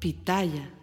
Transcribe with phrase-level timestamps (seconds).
[0.00, 0.79] Pitaya.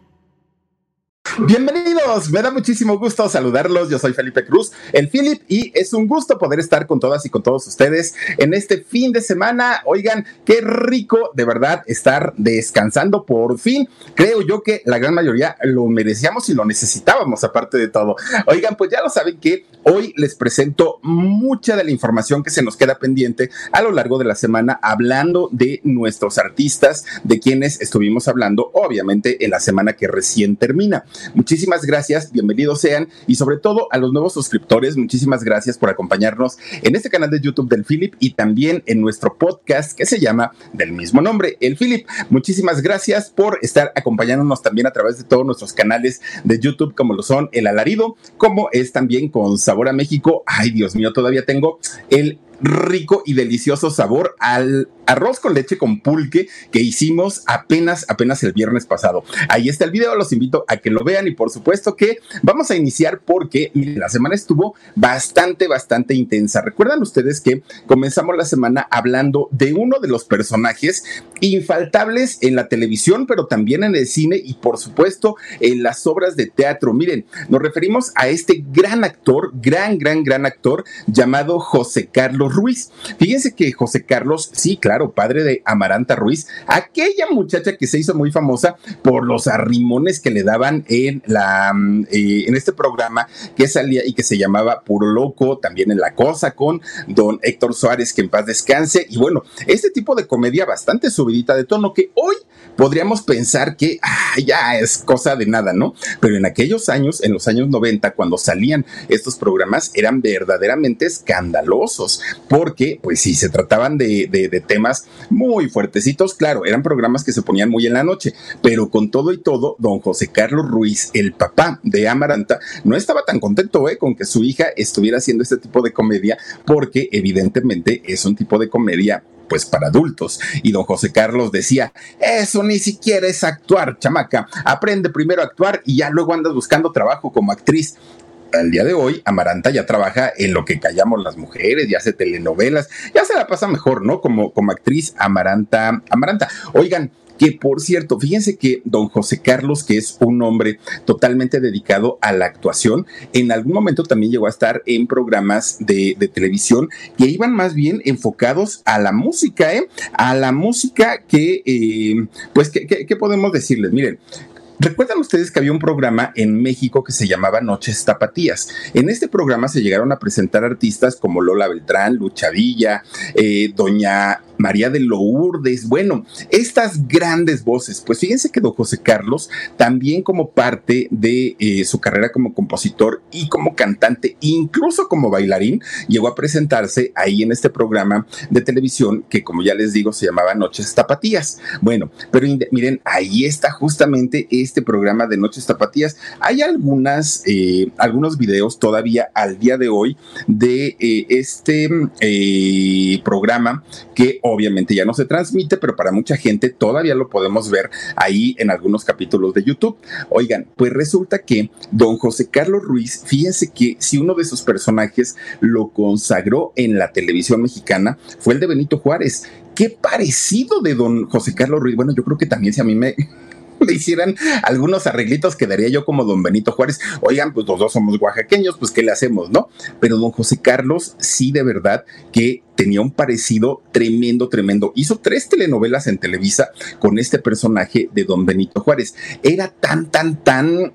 [1.40, 3.92] Bienvenidos, me da muchísimo gusto saludarlos.
[3.92, 7.30] Yo soy Felipe Cruz, el Philip, y es un gusto poder estar con todas y
[7.30, 9.84] con todos ustedes en este fin de semana.
[9.86, 13.88] Oigan, qué rico de verdad estar descansando por fin.
[14.16, 18.16] Creo yo que la gran mayoría lo merecíamos y lo necesitábamos, aparte de todo.
[18.48, 22.64] Oigan, pues ya lo saben que hoy les presento mucha de la información que se
[22.64, 27.80] nos queda pendiente a lo largo de la semana, hablando de nuestros artistas, de quienes
[27.80, 31.06] estuvimos hablando, obviamente, en la semana que recién termina.
[31.34, 36.58] Muchísimas gracias, bienvenidos sean y sobre todo a los nuevos suscriptores, muchísimas gracias por acompañarnos
[36.82, 40.52] en este canal de YouTube del Philip y también en nuestro podcast que se llama
[40.74, 42.08] del mismo nombre, el Philip.
[42.30, 47.14] Muchísimas gracias por estar acompañándonos también a través de todos nuestros canales de YouTube como
[47.14, 50.44] lo son El Alarido, como es también con Sabor a México.
[50.46, 56.02] Ay, Dios mío, todavía tengo el rico y delicioso sabor al arroz con leche con
[56.02, 59.24] pulque que hicimos apenas, apenas el viernes pasado.
[59.50, 62.70] Ahí está el video, los invito a que lo vean y por supuesto que vamos
[62.70, 66.62] a iniciar porque la semana estuvo bastante, bastante intensa.
[66.62, 71.04] Recuerdan ustedes que comenzamos la semana hablando de uno de los personajes
[71.40, 76.36] infaltables en la televisión, pero también en el cine y por supuesto en las obras
[76.36, 76.94] de teatro.
[76.94, 82.92] Miren, nos referimos a este gran actor, gran, gran, gran actor llamado José Carlos Ruiz.
[83.20, 88.14] Fíjense que José Carlos, sí, claro, padre de Amaranta Ruiz, aquella muchacha que se hizo
[88.14, 93.28] muy famosa por los arrimones que le daban en la mm, eh, en este programa
[93.56, 97.74] que salía y que se llamaba Puro Loco, también en La Cosa con don Héctor
[97.74, 99.06] Suárez, que en paz descanse.
[99.10, 102.36] Y bueno, este tipo de comedia bastante subidita de tono que hoy
[102.76, 104.00] podríamos pensar que
[104.46, 105.94] ya es cosa de nada, ¿no?
[106.20, 112.22] Pero en aquellos años, en los años 90, cuando salían estos programas, eran verdaderamente escandalosos
[112.48, 114.87] porque pues sí, se trataban de, de, temas
[115.30, 119.32] muy fuertecitos, claro, eran programas que se ponían muy en la noche, pero con todo
[119.32, 123.98] y todo, don José Carlos Ruiz, el papá de Amaranta, no estaba tan contento ¿eh?
[123.98, 128.58] con que su hija estuviera haciendo este tipo de comedia, porque evidentemente es un tipo
[128.58, 130.40] de comedia pues para adultos.
[130.64, 135.82] Y don José Carlos decía, eso ni siquiera es actuar, chamaca, aprende primero a actuar
[135.86, 137.96] y ya luego andas buscando trabajo como actriz
[138.54, 142.14] al día de hoy, Amaranta ya trabaja en lo que callamos las mujeres, ya hace
[142.14, 144.22] telenovelas, ya se la pasa mejor, ¿no?
[144.22, 146.48] Como, como actriz Amaranta, Amaranta.
[146.74, 152.18] Oigan, que por cierto, fíjense que don José Carlos, que es un hombre totalmente dedicado
[152.22, 157.26] a la actuación, en algún momento también llegó a estar en programas de, televisión que
[157.26, 159.88] iban más bien enfocados a la música, ¿eh?
[160.14, 163.92] A la música que, eh, pues, ¿qué podemos decirles?
[163.92, 164.20] Miren,
[164.80, 168.70] ¿Recuerdan ustedes que había un programa en México que se llamaba Noches Tapatías?
[168.94, 174.42] En este programa se llegaron a presentar artistas como Lola Beltrán, Lucha Villa, eh, Doña
[174.58, 178.04] María de Lourdes, bueno, estas grandes voces.
[178.06, 183.22] Pues fíjense que don José Carlos, también como parte de eh, su carrera como compositor
[183.32, 189.26] y como cantante, incluso como bailarín, llegó a presentarse ahí en este programa de televisión
[189.30, 191.60] que, como ya les digo, se llamaba Noches Tapatías.
[191.82, 196.18] Bueno, pero miren, ahí está justamente este programa de Noches Tapatías.
[196.40, 201.90] Hay algunas, eh, algunos videos todavía al día de hoy de eh, este
[203.24, 203.84] programa
[204.16, 208.56] que obviamente ya no se transmite, pero para mucha gente todavía lo podemos ver ahí
[208.60, 209.98] en algunos capítulos de YouTube.
[210.30, 215.36] Oigan, pues resulta que don José Carlos Ruiz, fíjense que si uno de sus personajes
[215.60, 219.44] lo consagró en la televisión mexicana fue el de Benito Juárez.
[219.76, 221.96] Qué parecido de don José Carlos Ruiz.
[221.96, 223.16] Bueno, yo creo que también si a mí me,
[223.86, 227.00] me hicieran algunos arreglitos, quedaría yo como don Benito Juárez.
[227.22, 229.70] Oigan, pues los dos somos oaxaqueños, pues ¿qué le hacemos, no?
[230.00, 234.94] Pero don José Carlos, sí, de verdad que tenía un parecido tremendo, tremendo.
[234.96, 239.16] Hizo tres telenovelas en Televisa con este personaje de don Benito Juárez.
[239.44, 240.94] Era tan, tan, tan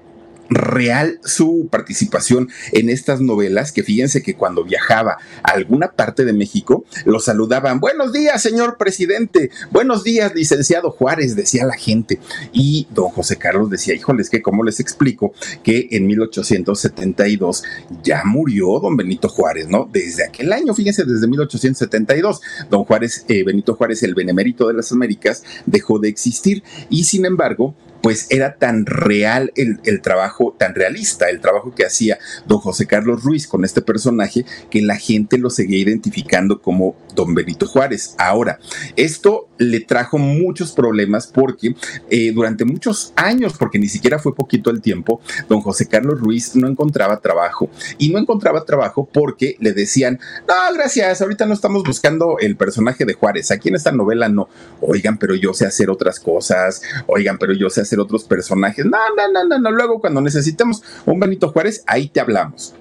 [0.54, 6.32] real su participación en estas novelas, que fíjense que cuando viajaba a alguna parte de
[6.32, 12.20] México, lo saludaban, buenos días, señor presidente, buenos días, licenciado Juárez, decía la gente.
[12.52, 15.32] Y don José Carlos decía, híjoles, que cómo les explico
[15.62, 17.62] que en 1872
[18.02, 19.88] ya murió don Benito Juárez, ¿no?
[19.92, 22.40] Desde aquel año, fíjense, desde 1872,
[22.70, 27.24] don Juárez, eh, Benito Juárez, el benemérito de las Américas, dejó de existir y sin
[27.24, 32.86] embargo, pues era tan real el, trabajo, tan realista el trabajo que hacía don José
[32.86, 38.14] Carlos Ruiz con este personaje que la gente lo seguía identificando como don Benito Juárez.
[38.18, 38.58] Ahora,
[38.96, 41.74] esto le trajo muchos problemas porque
[42.10, 46.56] eh, durante muchos años, porque ni siquiera fue poquito el tiempo, don José Carlos Ruiz
[46.56, 47.70] no encontraba trabajo.
[47.98, 50.18] Y no encontraba trabajo porque le decían,
[50.48, 54.48] no, gracias, ahorita no estamos buscando el personaje de Juárez, aquí en esta novela no.
[54.80, 58.84] Oigan, pero yo sé hacer otras cosas, oigan, pero yo sé hacer otros personajes.
[58.84, 59.70] No, no, no, no, no.
[59.70, 62.74] Luego cuando necesitemos un Benito Juárez, ahí te hablamos.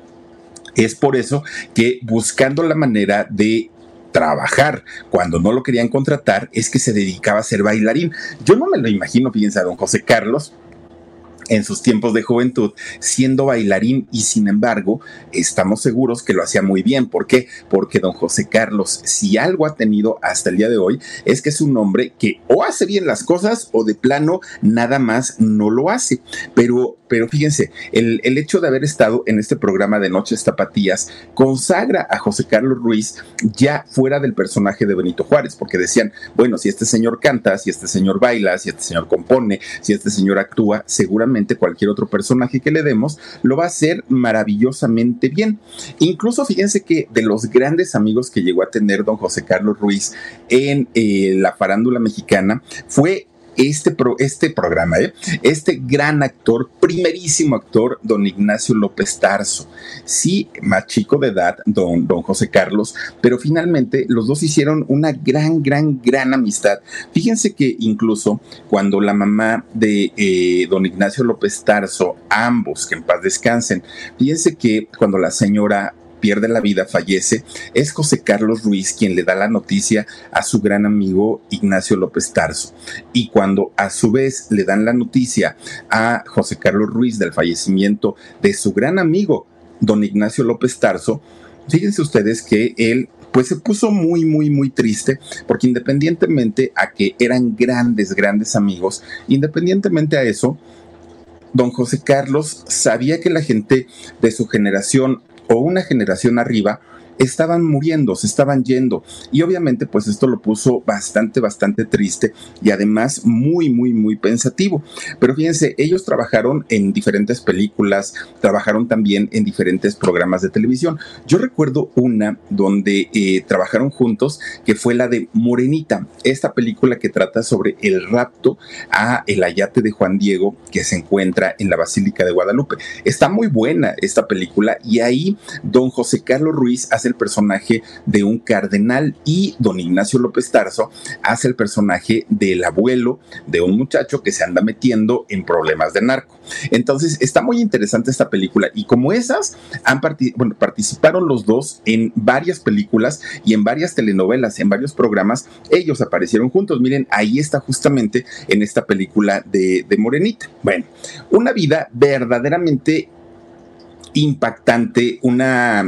[0.76, 1.44] Es por eso
[1.74, 3.70] que buscando la manera de
[4.12, 8.12] trabajar cuando no lo querían contratar es que se dedicaba a ser bailarín.
[8.44, 10.54] Yo no me lo imagino, fíjense, a don José Carlos
[11.52, 15.02] en sus tiempos de juventud siendo bailarín y sin embargo
[15.34, 17.08] estamos seguros que lo hacía muy bien.
[17.08, 17.48] ¿Por qué?
[17.70, 21.50] Porque don José Carlos, si algo ha tenido hasta el día de hoy, es que
[21.50, 25.70] es un hombre que o hace bien las cosas o de plano nada más no
[25.70, 26.22] lo hace.
[26.56, 31.10] Pero pero fíjense, el, el, hecho de haber estado en este programa de Noches Tapatías
[31.34, 36.58] consagra a José Carlos Ruiz ya fuera del personaje de Benito Juárez, porque decían, bueno,
[36.58, 40.40] si este señor canta, si este señor baila, si este señor compone, si este señor
[40.40, 45.60] actúa, seguramente cualquier otro personaje que le demos lo va a hacer maravillosamente bien.
[46.00, 50.14] Incluso fíjense que de los grandes amigos que llegó a tener don José Carlos Ruiz
[50.50, 55.14] en eh, la farándula mexicana fue este, este programa, ¿eh?
[55.42, 59.68] este gran actor, primerísimo actor, don Ignacio López Tarso.
[60.06, 65.12] Sí, más chico de edad, don, don José Carlos, pero finalmente los dos hicieron una
[65.12, 66.80] gran, gran, gran amistad.
[67.14, 73.04] Fíjense que incluso cuando la mamá de eh, don Ignacio López Tarso, ambos, que en
[73.04, 73.84] paz descansen,
[74.18, 79.24] fíjense que cuando la señora pierde la vida, fallece, es José Carlos Ruiz quien le
[79.24, 82.74] da la noticia a su gran amigo Ignacio López Tarso.
[83.12, 85.58] Y cuando a su vez le dan la noticia
[85.90, 89.48] a José Carlos Ruiz del fallecimiento de su gran amigo,
[89.82, 91.22] don Ignacio López Tarso,
[91.68, 97.16] fíjense ustedes que él pues se puso muy, muy, muy triste, porque independientemente a que
[97.20, 100.58] eran grandes, grandes amigos, independientemente a eso,
[101.54, 103.88] don José Carlos sabía que la gente
[104.22, 106.80] de su generación o una generación arriba
[107.22, 109.04] estaban muriendo, se estaban yendo.
[109.32, 114.84] Y obviamente pues esto lo puso bastante, bastante triste y además muy, muy, muy pensativo.
[115.20, 120.98] Pero fíjense, ellos trabajaron en diferentes películas, trabajaron también en diferentes programas de televisión.
[121.28, 127.10] Yo recuerdo una donde eh, trabajaron juntos, que fue la de Morenita, esta película que
[127.10, 128.58] trata sobre el rapto
[128.90, 132.78] a el ayate de Juan Diego que se encuentra en la Basílica de Guadalupe.
[133.06, 138.24] Está muy buena esta película y ahí don José Carlos Ruiz hace el personaje de
[138.24, 140.90] un cardenal y don Ignacio López Tarso
[141.24, 146.02] hace el personaje del abuelo de un muchacho que se anda metiendo en problemas de
[146.02, 146.40] narco.
[146.72, 150.02] Entonces está muy interesante esta película y como esas han
[150.36, 156.02] bueno, participaron los dos en varias películas y en varias telenovelas, en varios programas, ellos
[156.02, 156.82] aparecieron juntos.
[156.82, 160.50] Miren, ahí está justamente en esta película de, de Morenita.
[160.64, 160.86] Bueno,
[161.30, 163.10] una vida verdaderamente
[164.14, 165.86] impactante, una,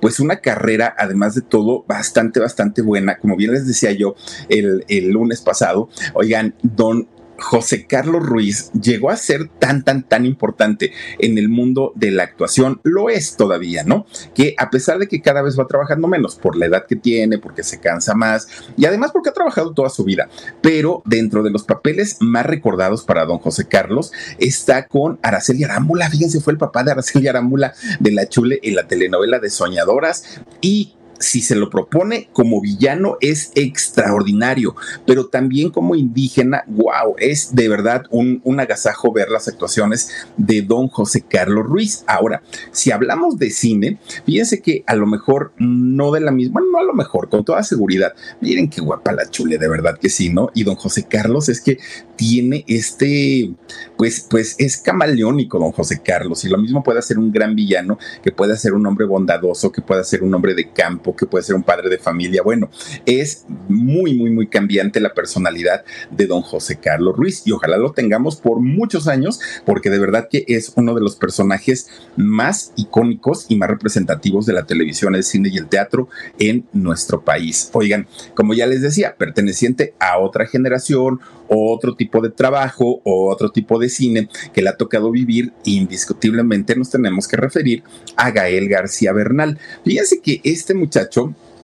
[0.00, 3.18] pues una carrera, además de todo, bastante, bastante buena.
[3.18, 4.14] Como bien les decía yo
[4.48, 7.08] el, el lunes pasado, oigan, don
[7.42, 12.22] José Carlos Ruiz llegó a ser tan, tan, tan importante en el mundo de la
[12.22, 14.06] actuación, lo es todavía, ¿no?
[14.34, 17.38] Que a pesar de que cada vez va trabajando menos por la edad que tiene,
[17.38, 20.28] porque se cansa más y además porque ha trabajado toda su vida,
[20.62, 26.08] pero dentro de los papeles más recordados para don José Carlos está con Araceli Arámbula,
[26.08, 30.40] fíjense, fue el papá de Araceli Arámbula de la Chule en la telenovela de Soñadoras
[30.60, 34.74] y si se lo propone como villano es extraordinario,
[35.06, 40.62] pero también como indígena, wow, es de verdad un, un, agasajo ver las actuaciones de
[40.62, 42.04] don José Carlos Ruiz.
[42.06, 46.78] Ahora, si hablamos de cine, fíjense que a lo mejor no de la misma, no
[46.78, 50.30] a lo mejor, con toda seguridad, miren qué guapa la chule, de verdad que sí,
[50.30, 50.50] ¿no?
[50.54, 51.78] Y don José Carlos es que
[52.16, 53.52] tiene este,
[53.96, 57.98] pues, pues es camaleónico don José Carlos, y lo mismo puede ser un gran villano,
[58.22, 61.44] que puede ser un hombre bondadoso, que puede ser un hombre de campo, que puede
[61.44, 62.42] ser un padre de familia.
[62.42, 62.70] Bueno,
[63.06, 67.92] es muy, muy, muy cambiante la personalidad de don José Carlos Ruiz y ojalá lo
[67.92, 73.46] tengamos por muchos años porque de verdad que es uno de los personajes más icónicos
[73.48, 77.70] y más representativos de la televisión, el cine y el teatro en nuestro país.
[77.72, 81.20] Oigan, como ya les decía, perteneciente a otra generación,
[81.56, 86.76] otro tipo de trabajo o otro tipo de cine que le ha tocado vivir, indiscutiblemente
[86.76, 87.82] nos tenemos que referir
[88.16, 89.58] a Gael García Bernal.
[89.84, 91.34] Fíjense que este muchacho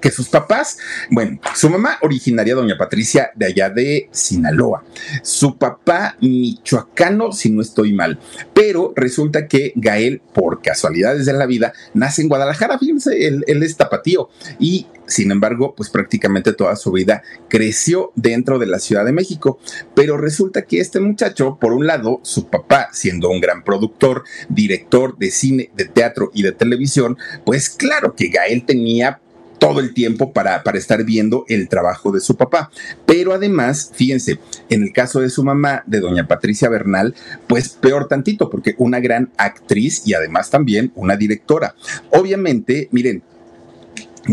[0.00, 0.78] Que sus papás.
[1.10, 4.84] Bueno, su mamá originaria, doña Patricia, de allá de Sinaloa.
[5.22, 8.18] Su papá, michoacano, si no estoy mal.
[8.54, 12.78] Pero resulta que Gael, por casualidades de la vida, nace en Guadalajara.
[12.78, 14.30] Fíjense, él, es tapatío.
[14.58, 19.58] Y sin embargo, pues prácticamente toda su vida creció dentro de la Ciudad de México.
[19.94, 25.18] Pero resulta que este muchacho, por un lado, su papá, siendo un gran productor, director
[25.18, 29.20] de cine, de teatro y de televisión, pues claro que Gael tenía
[29.60, 32.72] todo el tiempo para, para, estar viendo el trabajo de su papá.
[33.06, 34.40] Pero además, fíjense,
[34.70, 37.14] en el caso de su mamá, de doña Patricia Bernal,
[37.46, 41.76] pues peor tantito, porque una gran actriz y además también una directora.
[42.10, 43.22] Obviamente, miren,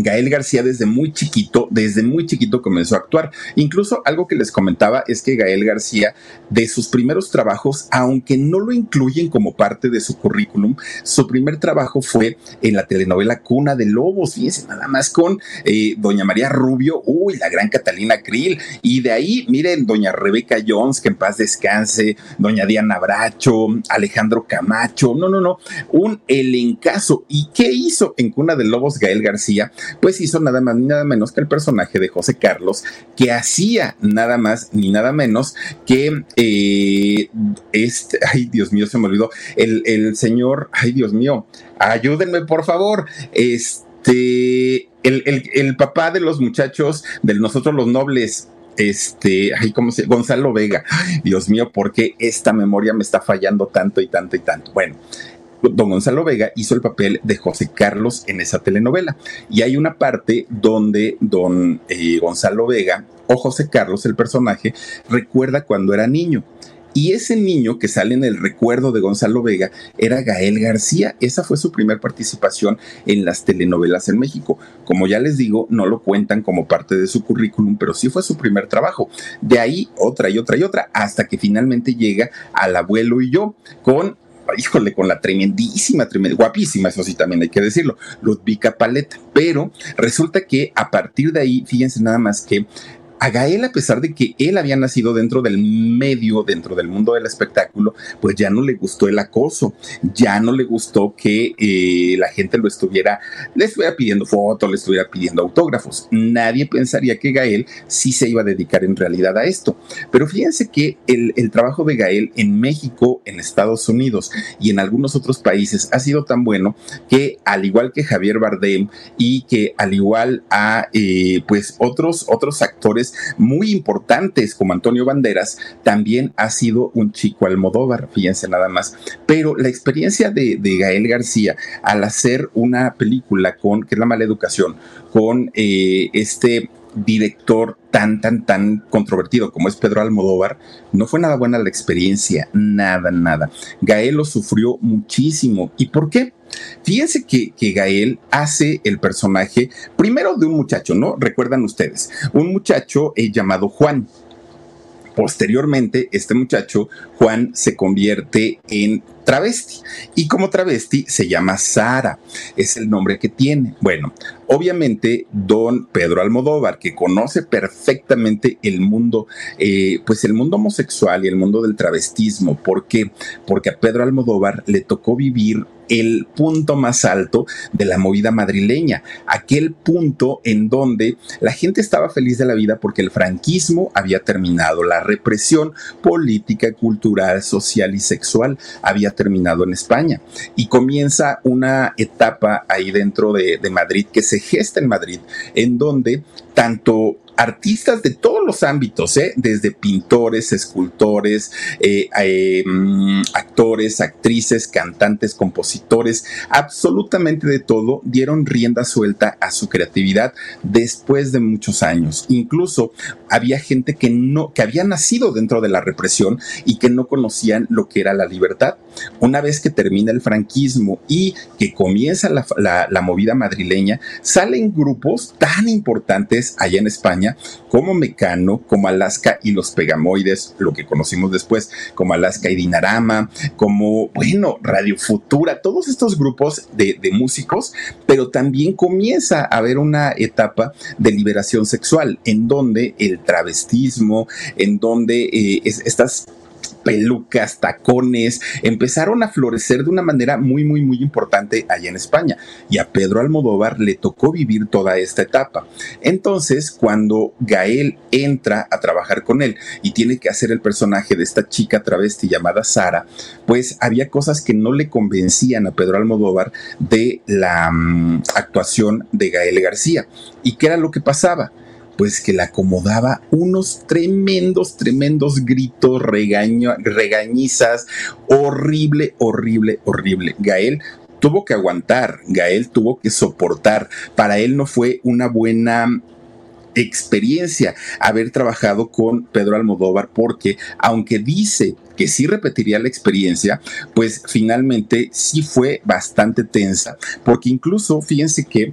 [0.02, 3.30] Gael García desde muy chiquito, desde muy chiquito comenzó a actuar.
[3.56, 6.14] Incluso algo que les comentaba es que Gael García,
[6.50, 11.58] de sus primeros trabajos, aunque no lo incluyen como parte de su currículum, su primer
[11.58, 16.48] trabajo fue en la telenovela Cuna de Lobos, fíjense, nada más con eh, Doña María
[16.48, 21.16] Rubio, uy, la gran Catalina Krill, y de ahí, miren, Doña Rebeca Jones, que en
[21.16, 25.58] paz descanse, Doña Diana Bracho, Alejandro Camacho, no, no, no,
[25.90, 27.24] un elencazo.
[27.28, 29.72] ¿Y qué hizo en Cuna de Lobos Gael García?
[30.00, 32.84] Pues hizo nada más ni nada menos que el personaje de José Carlos,
[33.16, 35.54] que hacía nada más ni nada menos
[35.86, 37.30] que eh,
[37.72, 41.46] este, ay Dios mío, se me olvidó, el, el señor, ay Dios mío,
[41.78, 48.48] ayúdenme por favor, este, el, el, el papá de los muchachos, de nosotros los nobles,
[48.78, 50.84] este, ay, ¿cómo se Gonzalo Vega.
[51.24, 54.72] Dios mío, ¿por qué esta memoria me está fallando tanto y tanto y tanto?
[54.72, 54.96] Bueno,
[55.62, 59.16] don Gonzalo Vega hizo el papel de José Carlos en esa telenovela.
[59.50, 64.74] Y hay una parte donde don eh, Gonzalo Vega o José Carlos, el personaje,
[65.08, 66.44] recuerda cuando era niño.
[66.94, 71.14] Y ese niño que sale en el recuerdo de Gonzalo Vega era Gael García.
[71.20, 74.58] Esa fue su primera participación en las telenovelas en México.
[74.84, 78.22] Como ya les digo, no lo cuentan como parte de su currículum, pero sí fue
[78.22, 79.08] su primer trabajo.
[79.40, 83.54] De ahí otra y otra y otra, hasta que finalmente llega al abuelo y yo
[83.82, 84.16] con
[84.56, 89.18] híjole, con la tremendísima, guapísima, eso sí también hay que decirlo, Ludvika Paleta.
[89.32, 92.66] Pero resulta que a partir de ahí, fíjense nada más que
[93.20, 97.14] a Gael, a pesar de que él había nacido dentro del medio, dentro del mundo
[97.14, 99.74] del espectáculo, pues ya no le gustó el acoso,
[100.14, 103.20] ya no le gustó que eh, la gente lo estuviera,
[103.54, 106.08] le estuviera pidiendo fotos, le estuviera pidiendo autógrafos.
[106.10, 109.76] Nadie pensaría que Gael sí se iba a dedicar en realidad a esto.
[110.10, 114.78] Pero fíjense que el, el trabajo de Gael en México, en Estados Unidos y en
[114.78, 116.76] algunos otros países ha sido tan bueno
[117.08, 122.62] que al igual que Javier Bardem y que al igual a eh, pues otros, otros
[122.62, 128.96] actores, muy importantes como Antonio Banderas, también ha sido un chico Almodóvar, fíjense nada más.
[129.26, 134.24] Pero la experiencia de, Gael García al hacer una película con, que es La Mala
[134.24, 134.76] Educación,
[135.12, 140.58] con eh, este director tan, tan, tan controvertido como es Pedro Almodóvar,
[140.92, 143.50] no fue nada buena la experiencia, nada, nada.
[143.80, 145.72] Gael lo sufrió muchísimo.
[145.76, 146.32] ¿Y por qué?
[146.82, 151.16] Fíjense que, que, Gael hace el personaje primero de un muchacho, ¿no?
[151.18, 154.08] Recuerdan ustedes, un muchacho eh, llamado Juan.
[155.14, 159.82] Posteriormente, este muchacho, Juan, se convierte en travesti.
[160.14, 162.18] Y como travesti se llama Sara,
[162.56, 163.74] es el nombre que tiene.
[163.82, 164.14] Bueno,
[164.46, 169.26] obviamente don Pedro Almodóvar, que conoce perfectamente el mundo,
[169.58, 172.56] eh, pues el mundo homosexual y el mundo del travestismo.
[172.56, 173.10] ¿Por qué?
[173.46, 179.02] Porque a Pedro Almodóvar le tocó vivir el punto más alto de la movida madrileña,
[179.26, 184.20] aquel punto en donde la gente estaba feliz de la vida porque el franquismo había
[184.20, 190.20] terminado, la represión política, cultural, social y sexual había terminado en España.
[190.56, 195.20] Y comienza una etapa ahí dentro de, Madrid que se gesta en Madrid,
[195.54, 196.22] en donde
[196.54, 199.32] tanto artistas de todos los ámbitos, ¿eh?
[199.36, 208.82] desde pintores, escultores, eh, eh, mm, actores, actrices, cantantes, compositores, absolutamente de todo, dieron rienda
[208.82, 212.26] suelta a su creatividad después de muchos años.
[212.28, 212.92] Incluso
[213.30, 217.68] había gente que no, que había nacido dentro de la represión y que no conocían
[217.70, 218.78] lo que era la libertad.
[219.20, 225.36] Una vez que termina el franquismo y que comienza la, la movida madrileña, salen grupos
[225.38, 227.27] tan importantes allá en España
[227.68, 233.30] como Mecano, como Alaska y los Pegamoides, lo que conocimos después como Alaska y Dinarama,
[233.56, 237.72] como, bueno, Radio Futura, todos estos grupos de, músicos,
[238.06, 244.78] pero también comienza a haber una etapa de liberación sexual en donde el travestismo, en
[244.78, 246.26] donde eh, estas
[246.88, 252.36] pelucas, tacones, empezaron a florecer de una manera muy, muy, muy importante allá en España.
[252.70, 255.66] Y a Pedro Almodóvar le tocó vivir toda esta etapa.
[256.00, 261.24] Entonces, cuando Gael entra a trabajar con él y tiene que hacer el personaje de
[261.24, 263.06] esta chica travesti llamada Sara,
[263.46, 269.30] pues había cosas que no le convencían a Pedro Almodóvar de la mm, actuación de
[269.30, 270.06] Gael García.
[270.42, 271.52] ¿Y qué era lo que pasaba?
[271.98, 277.86] Pues que le acomodaba unos tremendos, tremendos gritos, regañizas,
[278.28, 280.36] horrible, horrible, horrible.
[280.38, 280.80] Gael
[281.18, 283.90] tuvo que aguantar, Gael tuvo que soportar.
[284.14, 286.00] Para él no fue una buena
[286.76, 293.60] experiencia haber trabajado con Pedro Almodóvar porque aunque dice que sí repetiría la experiencia,
[293.94, 298.72] pues finalmente sí fue bastante tensa, porque incluso fíjense que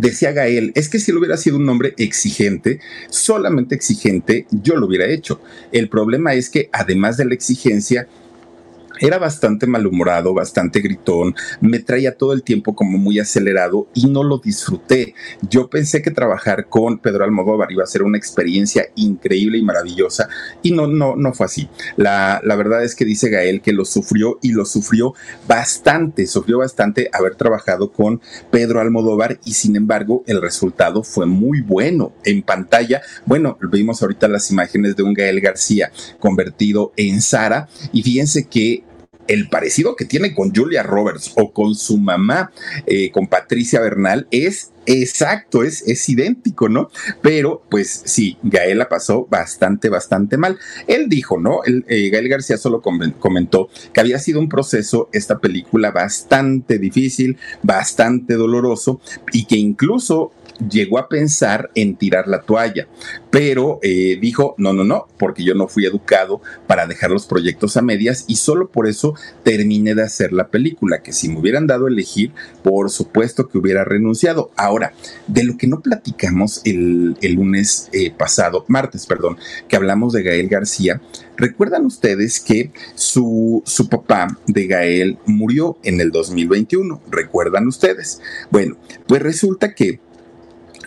[0.00, 2.78] Decía Gael, es que si él hubiera sido un hombre exigente,
[3.10, 5.40] solamente exigente, yo lo hubiera hecho.
[5.72, 8.06] El problema es que además de la exigencia,
[9.00, 14.22] era bastante malhumorado, bastante gritón, me traía todo el tiempo como muy acelerado y no
[14.22, 15.14] lo disfruté.
[15.48, 20.28] Yo pensé que trabajar con Pedro Almodóvar iba a ser una experiencia increíble y maravillosa
[20.62, 21.68] y no, no, no fue así.
[21.96, 25.14] La, la verdad es que dice Gael que lo sufrió y lo sufrió
[25.46, 31.60] bastante, sufrió bastante haber trabajado con Pedro Almodóvar y sin embargo el resultado fue muy
[31.60, 33.02] bueno en pantalla.
[33.26, 38.84] Bueno, vimos ahorita las imágenes de un Gael García convertido en Sara y fíjense que
[39.28, 42.50] el parecido que tiene con Julia Roberts o con su mamá,
[42.86, 46.90] eh, con Patricia Bernal, es exacto, es, es idéntico, ¿no?
[47.20, 50.58] Pero pues sí, Gael la pasó bastante, bastante mal.
[50.86, 51.60] Él dijo, ¿no?
[51.66, 58.34] Eh, Gael García solo comentó que había sido un proceso, esta película, bastante difícil, bastante
[58.34, 59.00] doloroso
[59.32, 60.32] y que incluso
[60.68, 62.88] llegó a pensar en tirar la toalla,
[63.30, 67.76] pero eh, dijo, no, no, no, porque yo no fui educado para dejar los proyectos
[67.76, 71.66] a medias y solo por eso terminé de hacer la película, que si me hubieran
[71.66, 74.50] dado a elegir, por supuesto que hubiera renunciado.
[74.56, 74.92] Ahora,
[75.26, 79.36] de lo que no platicamos el, lunes eh, pasado, martes, perdón,
[79.68, 81.00] que hablamos de Gael García,
[81.36, 87.02] ¿recuerdan ustedes que su, su papá de Gael murió en el 2021?
[87.10, 88.20] ¿Recuerdan ustedes?
[88.50, 90.00] Bueno, pues resulta que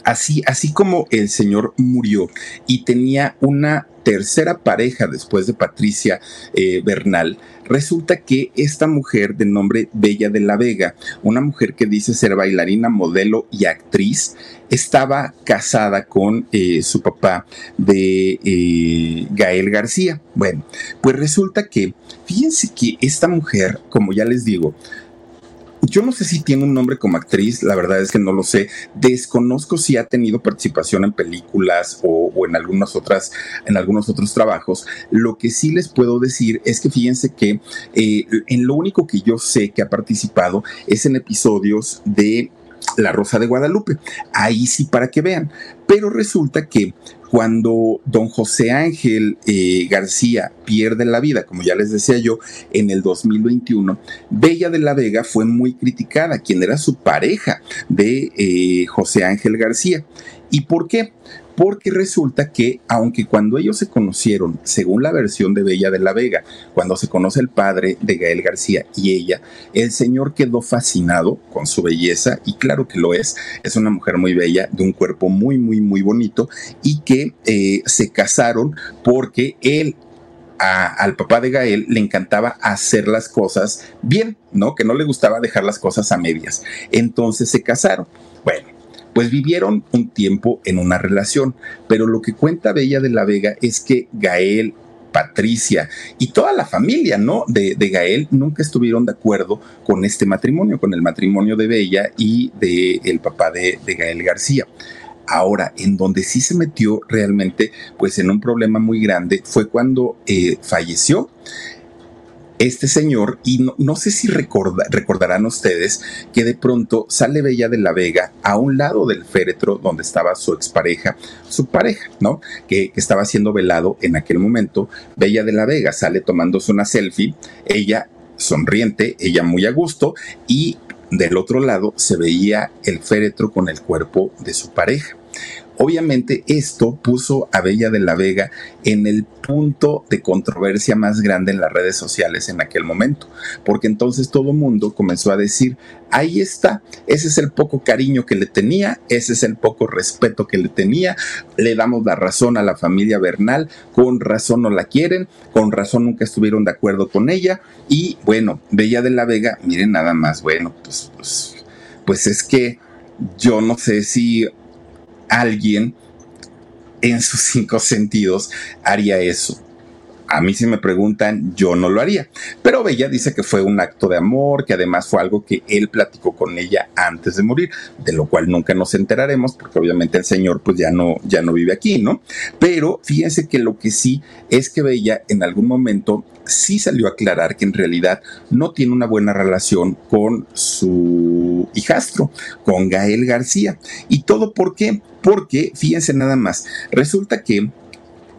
[0.03, 2.29] Así, así como el señor murió
[2.67, 6.19] y tenía una tercera pareja después de Patricia
[6.53, 11.85] eh, Bernal, resulta que esta mujer de nombre Bella de la Vega, una mujer que
[11.85, 14.35] dice ser bailarina, modelo y actriz,
[14.69, 17.45] estaba casada con eh, su papá
[17.77, 20.21] de eh, Gael García.
[20.33, 20.65] Bueno,
[21.01, 21.93] pues resulta que,
[22.25, 24.73] fíjense que esta mujer, como ya les digo,
[25.81, 28.43] yo no sé si tiene un nombre como actriz, la verdad es que no lo
[28.43, 28.69] sé.
[28.95, 33.31] Desconozco si ha tenido participación en películas o, en algunas otras,
[33.65, 34.85] en algunos otros trabajos.
[35.09, 37.59] Lo que sí les puedo decir es que fíjense que
[37.93, 42.51] eh, en lo único que yo sé que ha participado es en episodios de
[42.97, 43.97] La Rosa de Guadalupe.
[44.33, 45.51] Ahí sí para que vean.
[45.87, 46.93] Pero resulta que
[47.31, 52.39] cuando don José Ángel eh, García pierde la vida, como ya les decía yo,
[52.73, 53.97] en el 2021,
[54.29, 59.55] Bella de la Vega fue muy criticada, quien era su pareja de eh, José Ángel
[59.57, 60.03] García.
[60.49, 61.13] ¿Y por qué?
[61.55, 66.13] Porque resulta que, aunque cuando ellos se conocieron, según la versión de Bella de la
[66.13, 69.41] Vega, cuando se conoce el padre de Gael García y ella,
[69.73, 74.17] el señor quedó fascinado con su belleza, y claro que lo es, es una mujer
[74.17, 76.49] muy bella, de un cuerpo muy, muy, muy bonito,
[76.83, 79.95] y que eh, se casaron porque él
[80.61, 84.75] al papá de Gael le encantaba hacer las cosas bien, ¿no?
[84.75, 86.63] Que no le gustaba dejar las cosas a medias.
[86.91, 88.07] Entonces se casaron.
[89.13, 91.55] Pues vivieron un tiempo en una relación,
[91.87, 94.73] pero lo que cuenta Bella de la Vega es que Gael,
[95.11, 97.43] Patricia y toda la familia, ¿no?
[97.47, 102.51] De, Gael nunca estuvieron de acuerdo con este matrimonio, con el matrimonio de Bella y
[102.59, 104.67] de el papá de, Gael García.
[105.27, 110.17] Ahora, en donde sí se metió realmente, pues en un problema muy grande, fue cuando
[110.25, 111.29] eh, falleció
[112.61, 117.91] este señor, y no, sé si recordarán ustedes que de pronto sale Bella de la
[117.91, 121.17] Vega a un lado del féretro donde estaba su expareja,
[121.49, 122.39] su pareja, ¿no?
[122.67, 124.89] Que, que estaba siendo velado en aquel momento.
[125.15, 127.33] Bella de la Vega sale tomándose una selfie,
[127.65, 130.13] ella sonriente, ella muy a gusto,
[130.47, 130.77] y
[131.09, 135.17] del otro lado se veía el féretro con el cuerpo de su pareja.
[135.83, 138.51] Obviamente esto puso a Bella de la Vega
[138.83, 143.27] en el punto de controversia más grande en las redes sociales en aquel momento,
[143.65, 145.77] porque entonces todo el mundo comenzó a decir,
[146.11, 150.45] ahí está, ese es el poco cariño que le tenía, ese es el poco respeto
[150.45, 151.15] que le tenía,
[151.57, 156.05] le damos la razón a la familia Bernal, con razón no la quieren, con razón
[156.05, 160.43] nunca estuvieron de acuerdo con ella, y bueno, Bella de la Vega, miren nada más,
[160.43, 161.55] bueno, pues, pues,
[162.05, 162.77] pues es que
[163.39, 164.47] yo no sé si
[165.31, 165.95] alguien
[167.01, 168.51] en sus cinco sentidos
[168.83, 169.59] haría eso.
[170.27, 172.29] A mí si me preguntan, yo no lo haría.
[172.61, 175.89] Pero Bella dice que fue un acto de amor, que además fue algo que él
[175.89, 180.23] platicó con ella antes de morir, de lo cual nunca nos enteraremos, porque obviamente el
[180.23, 182.21] señor pues ya no, ya no vive aquí, ¿no?
[182.59, 187.11] Pero fíjense que lo que sí es que Bella en algún momento sí salió a
[187.11, 192.31] aclarar que en realidad no tiene una buena relación con su hijastro,
[192.63, 193.77] con Gael García.
[194.09, 195.01] ¿Y todo por qué?
[195.21, 197.69] Porque, fíjense nada más, resulta que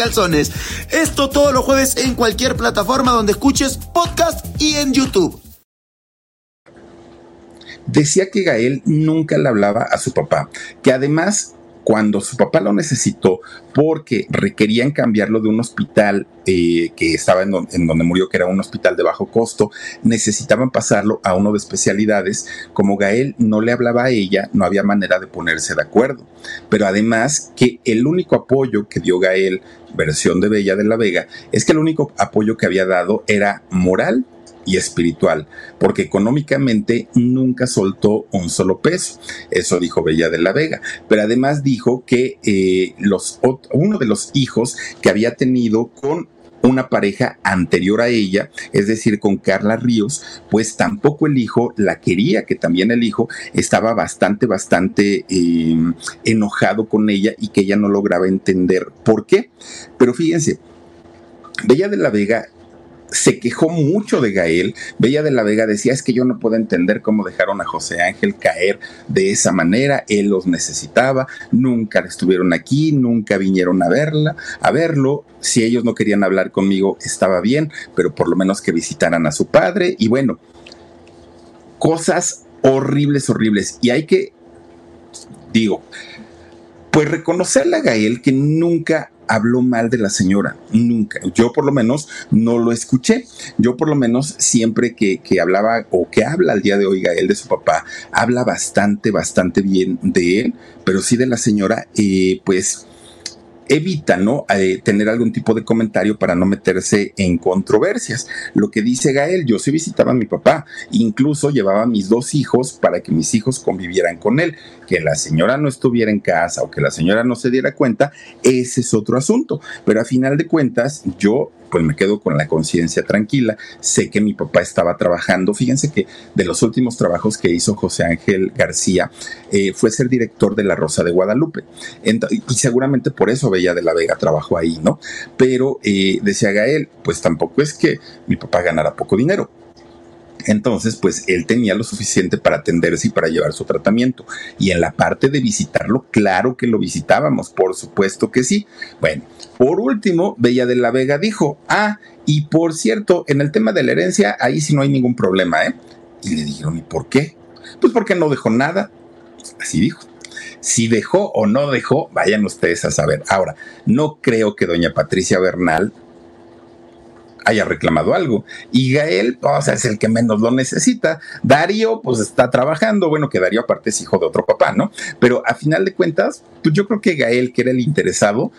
[0.00, 0.50] calzones.
[0.90, 5.38] Esto todos los jueves en cualquier plataforma donde escuches podcast y en YouTube.
[7.86, 10.48] Decía que Gael nunca le hablaba a su papá,
[10.82, 13.40] que además cuando su papá lo necesitó
[13.74, 18.46] porque requerían cambiarlo de un hospital eh, que estaba en, en, donde murió, que era
[18.46, 19.70] un hospital de bajo costo,
[20.02, 22.46] necesitaban pasarlo a uno de especialidades.
[22.72, 26.26] Como Gael no le hablaba a ella, no había manera de ponerse de acuerdo.
[26.68, 29.62] Pero además que el único apoyo que dio Gael,
[29.94, 33.62] versión de Bella de la Vega, es que el único apoyo que había dado era
[33.70, 34.24] moral
[34.66, 35.46] y espiritual,
[35.78, 39.18] porque económicamente nunca soltó un solo peso.
[39.50, 40.80] Eso dijo Bella de la Vega.
[41.08, 43.40] Pero además dijo que eh, los,
[43.72, 46.28] uno de los hijos que había tenido con
[46.62, 52.00] una pareja anterior a ella, es decir, con Carla Ríos, pues tampoco el hijo la
[52.00, 55.76] quería, que también el hijo estaba bastante, bastante eh,
[56.24, 59.50] enojado con ella y que ella no lograba entender por qué.
[59.98, 60.58] Pero fíjense,
[61.64, 62.46] Bella de la Vega
[63.10, 64.74] se quejó mucho de Gael.
[64.98, 68.02] Bella de la Vega decía, es que yo no puedo entender cómo dejaron a José
[68.02, 74.36] Ángel caer de esa manera, él los necesitaba, nunca estuvieron aquí, nunca vinieron a verla,
[74.60, 78.72] a verlo, si ellos no querían hablar conmigo estaba bien, pero por lo menos que
[78.72, 80.38] visitaran a su padre y bueno,
[81.78, 83.78] cosas horribles, horribles.
[83.80, 84.32] Y hay que,
[85.52, 85.82] digo,
[86.90, 91.20] pues reconocerle a Gael que nunca habló mal de la señora, nunca.
[91.34, 93.26] Yo por lo menos no lo escuché.
[93.58, 97.28] Yo por lo menos siempre que, hablaba o que habla al día de hoy Gael
[97.28, 102.40] de su papá, habla bastante, bastante bien de él, pero sí de la señora, eh,
[102.44, 102.86] pues
[103.70, 104.46] evita ¿no?
[104.48, 108.26] Eh, tener algún tipo de comentario para no meterse en controversias.
[108.52, 112.34] Lo que dice Gael, yo sí visitaba a mi papá, incluso llevaba a mis dos
[112.34, 114.56] hijos para que mis hijos convivieran con él.
[114.88, 118.10] Que la señora no estuviera en casa o que la señora no se diera cuenta,
[118.42, 119.60] ese es otro asunto.
[119.84, 123.56] Pero a final de cuentas, yo pues me quedo con la conciencia tranquila.
[123.80, 125.54] Sé que mi papá estaba trabajando.
[125.54, 129.10] Fíjense que de los últimos trabajos que hizo José Ángel García
[129.52, 131.64] eh, fue ser director de La Rosa de Guadalupe.
[132.04, 134.98] y seguramente por eso Bella de la Vega trabajó ahí, ¿no?
[135.36, 139.50] Pero eh, decía Gael, pues tampoco es que mi papá ganara poco dinero
[140.46, 144.24] entonces, pues él tenía lo suficiente para atenderse y para llevar su tratamiento.
[144.58, 148.66] Y en la parte de visitarlo, claro que lo visitábamos, por supuesto que sí.
[149.00, 149.24] Bueno,
[149.58, 153.82] por último, Bella de la Vega dijo, ah, y por cierto, en el tema de
[153.82, 155.74] la herencia, ahí sí no hay ningún problema, ¿eh?
[156.22, 157.36] Y le dijeron, ¿y por qué?
[157.80, 158.90] Pues porque no dejó nada.
[159.60, 160.00] Así dijo.
[160.60, 163.22] Si dejó o no dejó, vayan ustedes a saber.
[163.28, 165.92] Ahora, no creo que doña Patricia Bernal
[167.44, 168.44] haya reclamado algo.
[168.72, 171.20] Y Gael, o sea, es el que menos lo necesita.
[171.42, 173.08] Darío, pues está trabajando.
[173.08, 174.92] Bueno, que Darío aparte es hijo de otro papá, ¿no?
[175.18, 178.52] Pero a final de cuentas, pues yo creo que Gael, que era el interesado,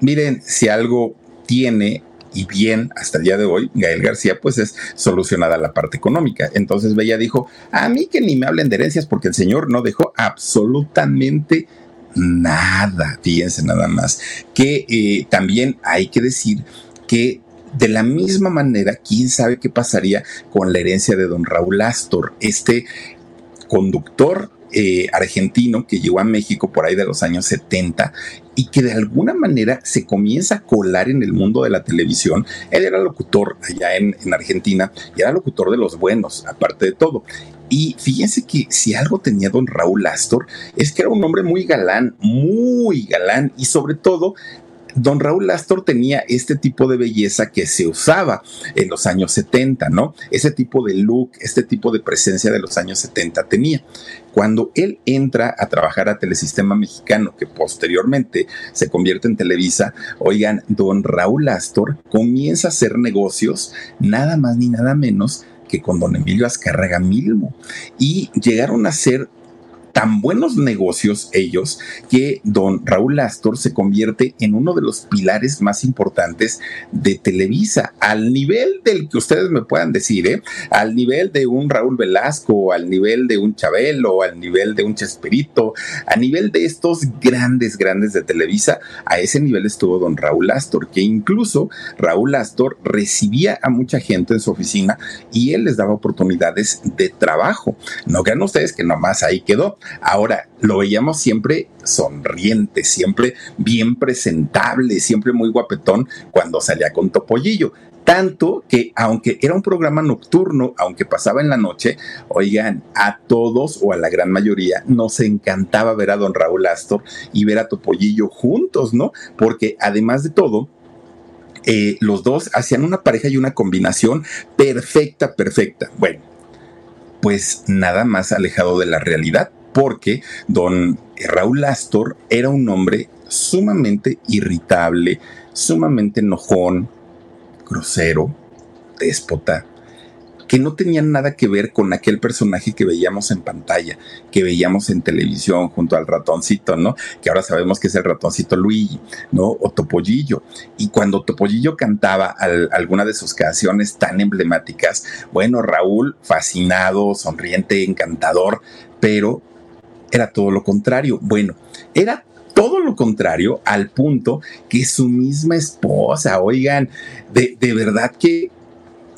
[0.00, 1.14] miren, si algo
[1.46, 2.02] tiene
[2.34, 6.50] y bien hasta el día de hoy, Gael García, pues es solucionada la parte económica.
[6.54, 9.82] Entonces Bella dijo, a mí que ni me hablen de herencias porque el señor no
[9.82, 11.66] dejó absolutamente
[12.14, 14.20] nada, fíjense nada más,
[14.54, 16.64] que eh, también hay que decir
[17.06, 17.40] que
[17.72, 22.34] de la misma manera, quién sabe qué pasaría con la herencia de don Raúl Astor,
[22.40, 22.86] este
[23.68, 28.12] conductor eh, argentino que llegó a México por ahí de los años 70
[28.54, 32.44] y que de alguna manera se comienza a colar en el mundo de la televisión.
[32.70, 36.92] Él era locutor allá en, en Argentina y era locutor de los buenos, aparte de
[36.92, 37.24] todo.
[37.70, 41.64] Y fíjense que si algo tenía don Raúl Astor es que era un hombre muy
[41.64, 44.34] galán, muy galán y sobre todo
[45.00, 48.42] don Raúl Astor tenía este tipo de belleza que se usaba
[48.74, 50.14] en los años 70, ¿no?
[50.30, 53.84] Ese tipo de look, este tipo de presencia de los años 70 tenía.
[54.32, 60.62] Cuando él entra a trabajar a Telesistema Mexicano, que posteriormente se convierte en Televisa, oigan,
[60.68, 66.16] don Raúl Astor comienza a hacer negocios, nada más ni nada menos que con don
[66.16, 67.54] Emilio Azcárraga Milmo.
[67.98, 69.28] Y llegaron a ser
[69.98, 75.60] tan buenos negocios ellos que don Raúl Astor se convierte en uno de los pilares
[75.60, 76.60] más importantes
[76.92, 80.42] de Televisa, al nivel del que ustedes me puedan decir, ¿eh?
[80.70, 84.94] al nivel de un Raúl Velasco, al nivel de un Chabelo, al nivel de un
[84.94, 85.74] Chespirito,
[86.06, 90.90] a nivel de estos grandes, grandes de Televisa, a ese nivel estuvo don Raúl Astor,
[90.90, 94.96] que incluso Raúl Astor recibía a mucha gente en su oficina
[95.32, 97.76] y él les daba oportunidades de trabajo.
[98.06, 99.76] No crean ustedes que nomás ahí quedó.
[100.00, 107.72] Ahora, lo veíamos siempre sonriente, siempre bien presentable, siempre muy guapetón cuando salía con Topollillo.
[108.04, 111.98] Tanto que aunque era un programa nocturno, aunque pasaba en la noche,
[112.28, 117.02] oigan, a todos o a la gran mayoría nos encantaba ver a don Raúl Astor
[117.34, 119.12] y ver a Topollillo juntos, ¿no?
[119.36, 120.70] Porque además de todo,
[121.66, 124.24] eh, los dos hacían una pareja y una combinación
[124.56, 125.90] perfecta, perfecta.
[125.98, 126.20] Bueno,
[127.20, 134.18] pues nada más alejado de la realidad porque don Raúl Astor era un hombre sumamente
[134.26, 135.20] irritable,
[135.52, 136.88] sumamente enojón,
[137.64, 138.34] grosero,
[138.98, 139.66] déspota,
[140.48, 143.96] que no tenía nada que ver con aquel personaje que veíamos en pantalla,
[144.32, 146.96] que veíamos en televisión junto al ratoncito, ¿no?
[147.22, 148.98] Que ahora sabemos que es el ratoncito Luigi,
[149.30, 149.56] ¿no?
[149.60, 150.42] O Topollillo.
[150.76, 152.34] Y cuando Topollillo cantaba
[152.72, 158.60] alguna de sus canciones tan emblemáticas, bueno, Raúl, fascinado, sonriente, encantador,
[158.98, 159.42] pero
[160.10, 161.18] era todo lo contrario.
[161.20, 161.54] Bueno,
[161.94, 166.88] era todo lo contrario al punto que su misma esposa, oigan,
[167.32, 168.50] de, de verdad que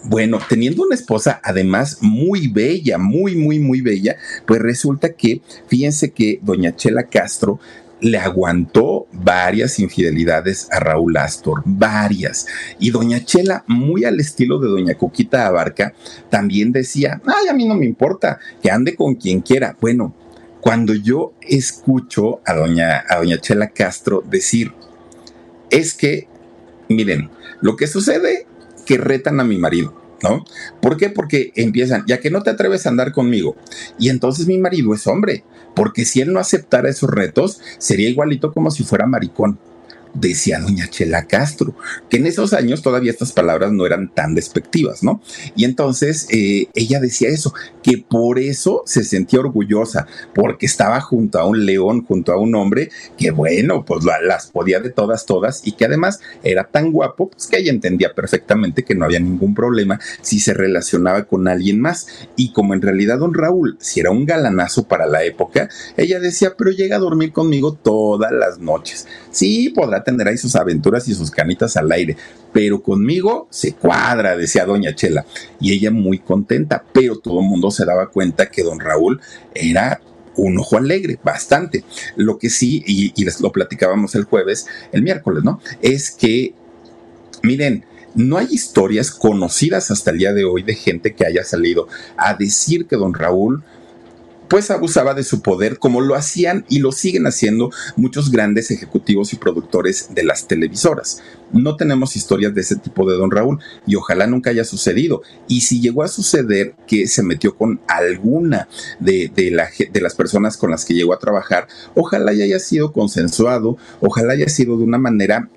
[0.04, 6.10] bueno, teniendo una esposa además muy bella, muy, muy, muy bella, pues resulta que, fíjense
[6.12, 7.60] que doña Chela Castro
[8.00, 12.46] le aguantó varias infidelidades a Raúl Astor, varias.
[12.78, 15.92] Y doña Chela, muy al estilo de doña Coquita Abarca,
[16.30, 19.76] también decía, ay, a mí no me importa, que ande con quien quiera.
[19.80, 20.14] Bueno,
[20.60, 24.72] cuando yo escucho a doña, a doña Chela Castro decir,
[25.70, 26.28] es que,
[26.88, 28.46] miren, lo que sucede
[28.86, 29.98] que retan a mi marido.
[30.22, 30.44] ¿No?
[30.82, 31.08] ¿Por qué?
[31.08, 33.56] Porque empiezan, ya que no te atreves a andar conmigo.
[33.98, 35.44] Y entonces mi marido es hombre,
[35.74, 39.58] porque si él no aceptara esos retos, sería igualito como si fuera maricón
[40.14, 41.74] decía doña Chela Castro,
[42.08, 45.22] que en esos años todavía estas palabras no eran tan despectivas, ¿no?
[45.56, 51.38] Y entonces eh, ella decía eso, que por eso se sentía orgullosa, porque estaba junto
[51.38, 55.62] a un león, junto a un hombre, que bueno, pues las podía de todas, todas,
[55.64, 59.54] y que además era tan guapo, pues que ella entendía perfectamente que no había ningún
[59.54, 62.06] problema si se relacionaba con alguien más.
[62.36, 66.54] Y como en realidad don Raúl, si era un galanazo para la época, ella decía,
[66.56, 69.06] pero llega a dormir conmigo todas las noches.
[69.30, 72.16] Sí, podrá tener ahí sus aventuras y sus canitas al aire,
[72.52, 75.24] pero conmigo se cuadra, decía doña Chela.
[75.60, 79.20] Y ella muy contenta, pero todo el mundo se daba cuenta que don Raúl
[79.54, 80.00] era
[80.36, 81.84] un ojo alegre, bastante.
[82.16, 85.60] Lo que sí, y, y les lo platicábamos el jueves, el miércoles, ¿no?
[85.82, 86.54] Es que,
[87.42, 87.84] miren,
[88.14, 92.34] no hay historias conocidas hasta el día de hoy de gente que haya salido a
[92.34, 93.62] decir que don Raúl
[94.50, 99.32] pues abusaba de su poder como lo hacían y lo siguen haciendo muchos grandes ejecutivos
[99.32, 101.22] y productores de las televisoras.
[101.52, 105.22] No tenemos historias de ese tipo de don Raúl y ojalá nunca haya sucedido.
[105.46, 109.30] Y si llegó a suceder que se metió con alguna de,
[110.00, 114.76] las personas con las que llegó a trabajar, ojalá haya sido consensuado, ojalá haya sido
[114.76, 115.48] de una manera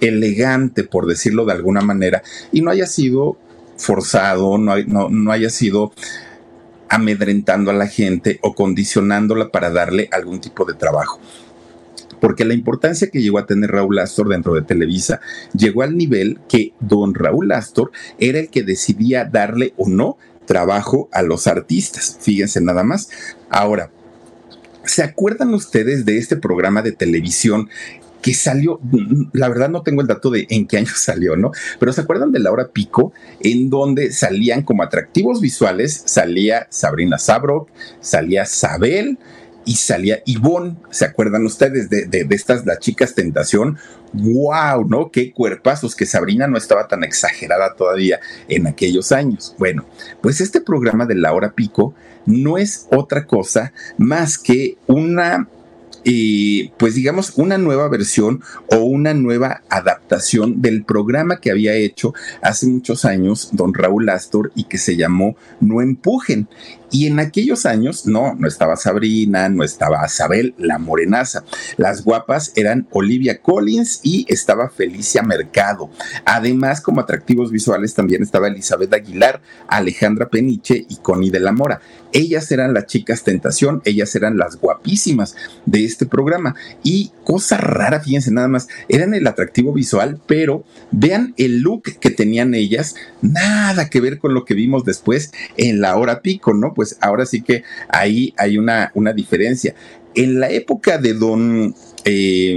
[0.00, 3.36] elegante, por decirlo de alguna manera, y no haya sido
[3.76, 5.92] forzado, no haya sido
[6.92, 11.18] amedrentando a la gente o condicionándola para darle algún tipo de trabajo
[12.20, 15.20] porque la importancia que llegó a tener Raúl Astor dentro de Televisa
[15.54, 21.08] llegó al nivel que don Raúl Astor era el que decidía darle o no trabajo
[21.10, 22.18] a los artistas.
[22.20, 23.10] Fíjense nada más.
[23.50, 23.90] Ahora,
[24.84, 27.68] ¿se acuerdan ustedes de este programa de televisión
[28.22, 28.80] que salió,
[29.32, 31.50] la verdad no tengo el dato de en qué año salió, ¿no?
[31.78, 33.12] Pero ¿se acuerdan de la hora pico?
[33.40, 37.68] En donde salían como atractivos visuales, salía Sabrina Sabrok,
[38.00, 39.18] salía Sabel,
[39.64, 43.78] y salía Ivonne, ¿se acuerdan ustedes de, de, estas, las chicas tentación?
[44.12, 44.86] ¡Wow!
[44.88, 45.10] ¿No?
[45.10, 49.54] Qué cuerpazos, que Sabrina no estaba tan exagerada todavía en aquellos años.
[49.58, 49.86] Bueno,
[50.20, 51.94] pues este programa de la hora pico
[52.26, 55.48] no es otra cosa más que una
[56.76, 62.66] pues digamos, una nueva versión o una nueva adaptación del programa que había hecho hace
[62.66, 66.48] muchos años don Raúl Astor y que se llamó No Empujen.
[66.92, 71.42] Y en aquellos años, no, no estaba Sabrina, no estaba Isabel, la morenaza.
[71.78, 75.90] Las guapas eran Olivia Collins y estaba Felicia Mercado.
[76.26, 81.80] Además, como atractivos visuales también estaba Elizabeth Aguilar, Alejandra Peniche y Connie de la Mora.
[82.12, 86.54] Ellas eran las chicas tentación, ellas eran las guapísimas de este programa.
[86.82, 92.10] Y cosa rara, fíjense nada más, eran el atractivo visual, pero vean el look que
[92.10, 96.74] tenían ellas, nada que ver con lo que vimos después en la hora pico, ¿no?
[96.74, 99.74] Pues ahora sí que ahí hay una, una diferencia.
[100.14, 101.74] En la época de don...
[102.04, 102.56] Eh,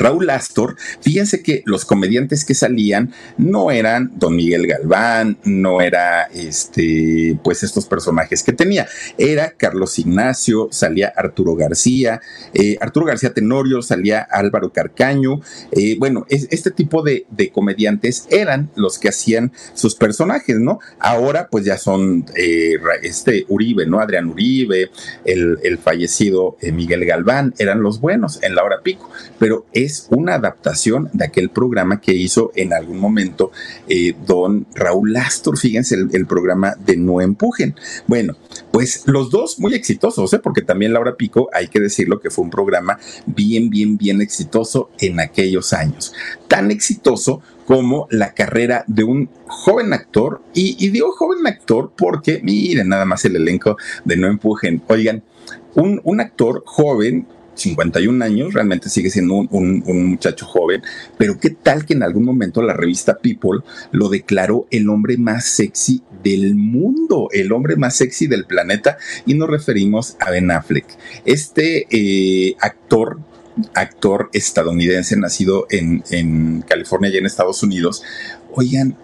[0.00, 6.24] Raúl Astor, fíjense que los comediantes que salían no eran Don Miguel Galván, no era
[6.24, 12.20] este, pues estos personajes que tenía, era Carlos Ignacio, salía Arturo García,
[12.54, 15.40] eh, Arturo García Tenorio, salía Álvaro Carcaño,
[15.72, 20.78] eh, bueno, es, este tipo de, comediantes eran los que hacían sus personajes, ¿no?
[20.98, 23.98] Ahora pues ya son eh, este Uribe, ¿no?
[23.98, 24.90] Adrián Uribe,
[25.24, 30.34] el, el fallecido Miguel Galván, eran los buenos en la hora pico, pero es una
[30.34, 33.52] adaptación de aquel programa que hizo en algún momento
[33.88, 37.74] eh, don Raúl Astor, fíjense el, programa de No Empujen.
[38.06, 38.36] Bueno,
[38.70, 40.38] pues los dos muy exitosos, ¿eh?
[40.38, 44.90] porque también Laura Pico, hay que decirlo que fue un programa bien, bien, bien exitoso
[45.00, 46.12] en aquellos años.
[46.48, 52.88] Tan exitoso como la carrera de un joven actor, y, digo joven actor porque miren
[52.88, 54.82] nada más el elenco de No Empujen.
[54.88, 55.22] Oigan,
[55.74, 57.26] un actor joven
[57.60, 60.82] 51 años, realmente sigue siendo un, muchacho joven,
[61.18, 63.60] pero qué tal que en algún momento la revista People
[63.92, 69.34] lo declaró el hombre más sexy del mundo, el hombre más sexy del planeta, y
[69.34, 70.86] nos referimos a Ben Affleck.
[71.24, 73.20] Este eh, actor
[73.74, 78.02] actor estadounidense nacido en, en California y en Estados Unidos,
[78.52, 78.96] oigan,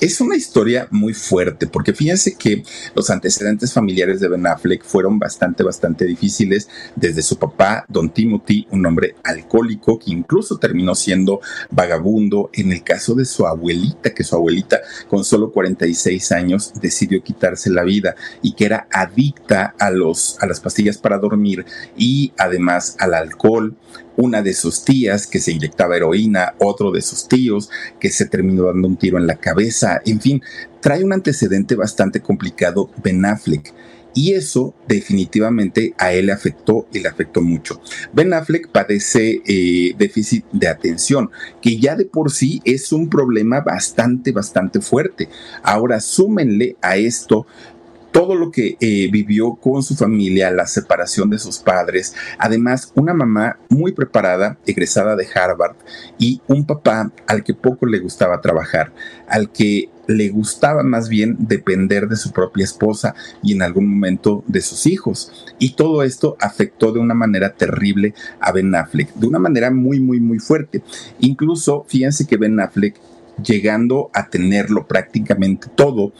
[0.00, 2.62] es una historia muy fuerte, porque fíjense que
[2.94, 6.68] los antecedentes familiares de Ben Affleck fueron bastante, bastante difíciles.
[6.96, 12.50] Desde su papá, Don Timothy, un hombre alcohólico que incluso terminó siendo vagabundo.
[12.52, 17.70] En el caso de su abuelita, que su abuelita con solo 46 años decidió quitarse
[17.70, 21.64] la vida y que era adicta a, los, a las pastillas para dormir
[21.96, 23.76] y además al alcohol
[24.16, 28.64] una de sus tías que se inyectaba heroína, otro de sus tíos que se terminó
[28.64, 30.42] dando un tiro en la cabeza, en fin,
[30.80, 33.72] trae un antecedente bastante complicado Ben Affleck.
[34.16, 37.80] Y eso definitivamente a él le afectó y le afectó mucho.
[38.12, 43.60] Ben Affleck padece eh, déficit de atención, que ya de por sí es un problema
[43.60, 45.28] bastante, bastante fuerte.
[45.64, 47.46] Ahora súmenle a esto
[48.14, 53.12] todo lo que eh, vivió con su familia, la separación de sus padres, además una
[53.12, 55.74] mamá muy preparada, egresada de Harvard,
[56.16, 58.92] y un papá al que poco le gustaba trabajar,
[59.26, 64.44] al que le gustaba más bien depender de su propia esposa y en algún momento
[64.46, 65.52] de sus hijos.
[65.58, 69.98] Y todo esto afectó de una manera terrible a Ben Affleck, de una manera muy,
[69.98, 70.84] muy, muy fuerte.
[71.18, 72.94] Incluso, fíjense que Ben Affleck
[73.42, 76.12] llegando a tenerlo prácticamente todo,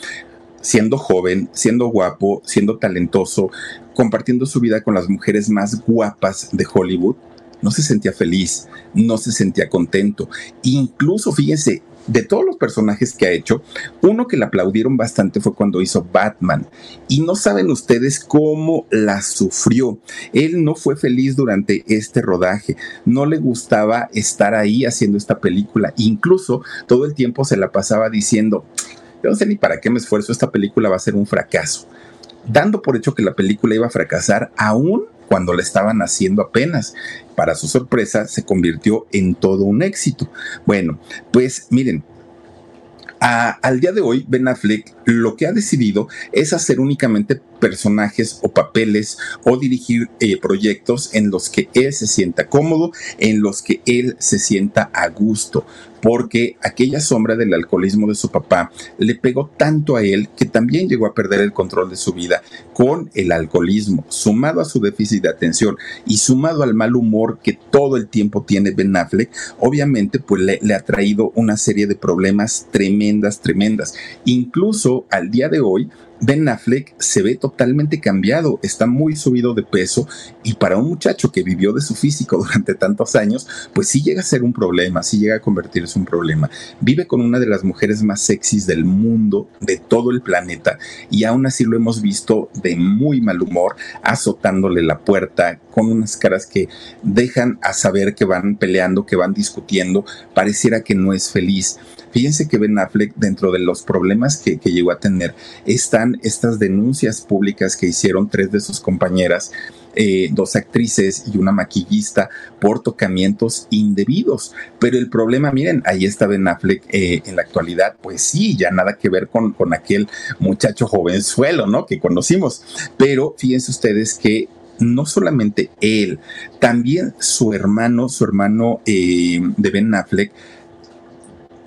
[0.64, 3.50] siendo joven, siendo guapo, siendo talentoso,
[3.94, 7.16] compartiendo su vida con las mujeres más guapas de Hollywood,
[7.60, 10.28] no se sentía feliz, no se sentía contento.
[10.62, 13.62] Incluso, fíjense, de todos los personajes que ha hecho,
[14.02, 16.66] uno que le aplaudieron bastante fue cuando hizo Batman.
[17.08, 19.98] Y no saben ustedes cómo la sufrió.
[20.32, 22.76] Él no fue feliz durante este rodaje.
[23.04, 25.92] No le gustaba estar ahí haciendo esta película.
[25.96, 28.64] Incluso todo el tiempo se la pasaba diciendo,
[29.28, 31.88] no sé ni para qué me esfuerzo, esta película va a ser un fracaso.
[32.46, 36.94] dando por hecho que la película iba a fracasar aún cuando la estaban haciendo apenas.
[37.34, 40.30] Para su sorpresa, se convirtió en todo un éxito.
[40.66, 41.00] Bueno,
[41.32, 42.04] pues miren,
[43.20, 48.50] al día de hoy, Ben Affleck lo que ha decidido es hacer únicamente personajes o
[48.50, 53.80] papeles o dirigir eh, proyectos en los que él se sienta cómodo, en los que
[53.86, 55.64] él se sienta a gusto,
[56.02, 60.90] porque aquella sombra del alcoholismo de su papá le pegó tanto a él que también
[60.90, 62.42] llegó a perder el control de su vida
[62.74, 67.58] con el alcoholismo, sumado a su déficit de atención y sumado al mal humor que
[67.70, 71.96] todo el tiempo tiene Ben Affleck, obviamente pues le, le ha traído una serie de
[71.96, 73.94] problemas tremendas, tremendas.
[74.26, 75.88] Incluso al día de hoy,
[76.26, 80.08] Ben Affleck se ve totalmente cambiado, está muy subido de peso
[80.42, 84.20] y para un muchacho que vivió de su físico durante tantos años, pues sí llega
[84.20, 86.48] a ser un problema, sí llega a convertirse en un problema.
[86.80, 90.78] Vive con una de las mujeres más sexys del mundo, de todo el planeta,
[91.10, 96.16] y aún así lo hemos visto de muy mal humor, azotándole la puerta, con unas
[96.16, 96.70] caras que
[97.02, 101.78] dejan a saber que van peleando, que van discutiendo, pareciera que no es feliz.
[102.14, 105.34] Fíjense que Ben Affleck, dentro de los problemas que, llegó a tener,
[105.66, 109.50] están estas denuncias públicas que hicieron tres de sus compañeras.
[109.96, 112.28] Eh, dos actrices y una maquillista
[112.60, 114.52] por tocamientos indebidos.
[114.78, 118.70] Pero el problema, miren, ahí está Ben Affleck eh, en la actualidad, pues sí, ya
[118.70, 120.08] nada que ver con, con aquel
[120.38, 121.84] muchacho jovenzuelo, ¿no?
[121.84, 122.64] Que conocimos.
[122.96, 124.48] Pero fíjense ustedes que
[124.78, 126.18] no solamente él,
[126.60, 130.32] también su hermano, su hermano eh, de Ben Affleck,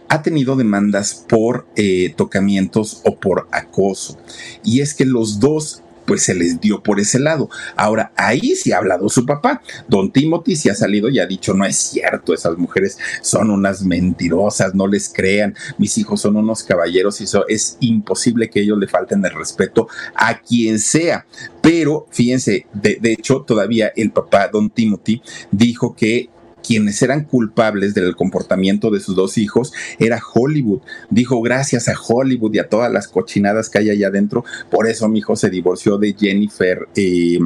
[0.09, 4.17] ha tenido demandas por eh, tocamientos o por acoso.
[4.63, 7.49] Y es que los dos pues se les dio por ese lado.
[7.75, 9.61] Ahora, ahí sí ha hablado su papá.
[9.89, 13.83] Don Timothy sí ha salido y ha dicho, no es cierto, esas mujeres son unas
[13.83, 18.79] mentirosas, no les crean, mis hijos son unos caballeros y eso es imposible que ellos
[18.79, 21.27] le falten el respeto a quien sea.
[21.61, 26.29] Pero fíjense, de, de hecho, todavía el papá, don Timothy, dijo que
[26.67, 30.81] quienes eran culpables del comportamiento de sus dos hijos era Hollywood.
[31.09, 35.07] Dijo, gracias a Hollywood y a todas las cochinadas que hay allá adentro, por eso
[35.07, 37.39] mi hijo se divorció de Jennifer, eh,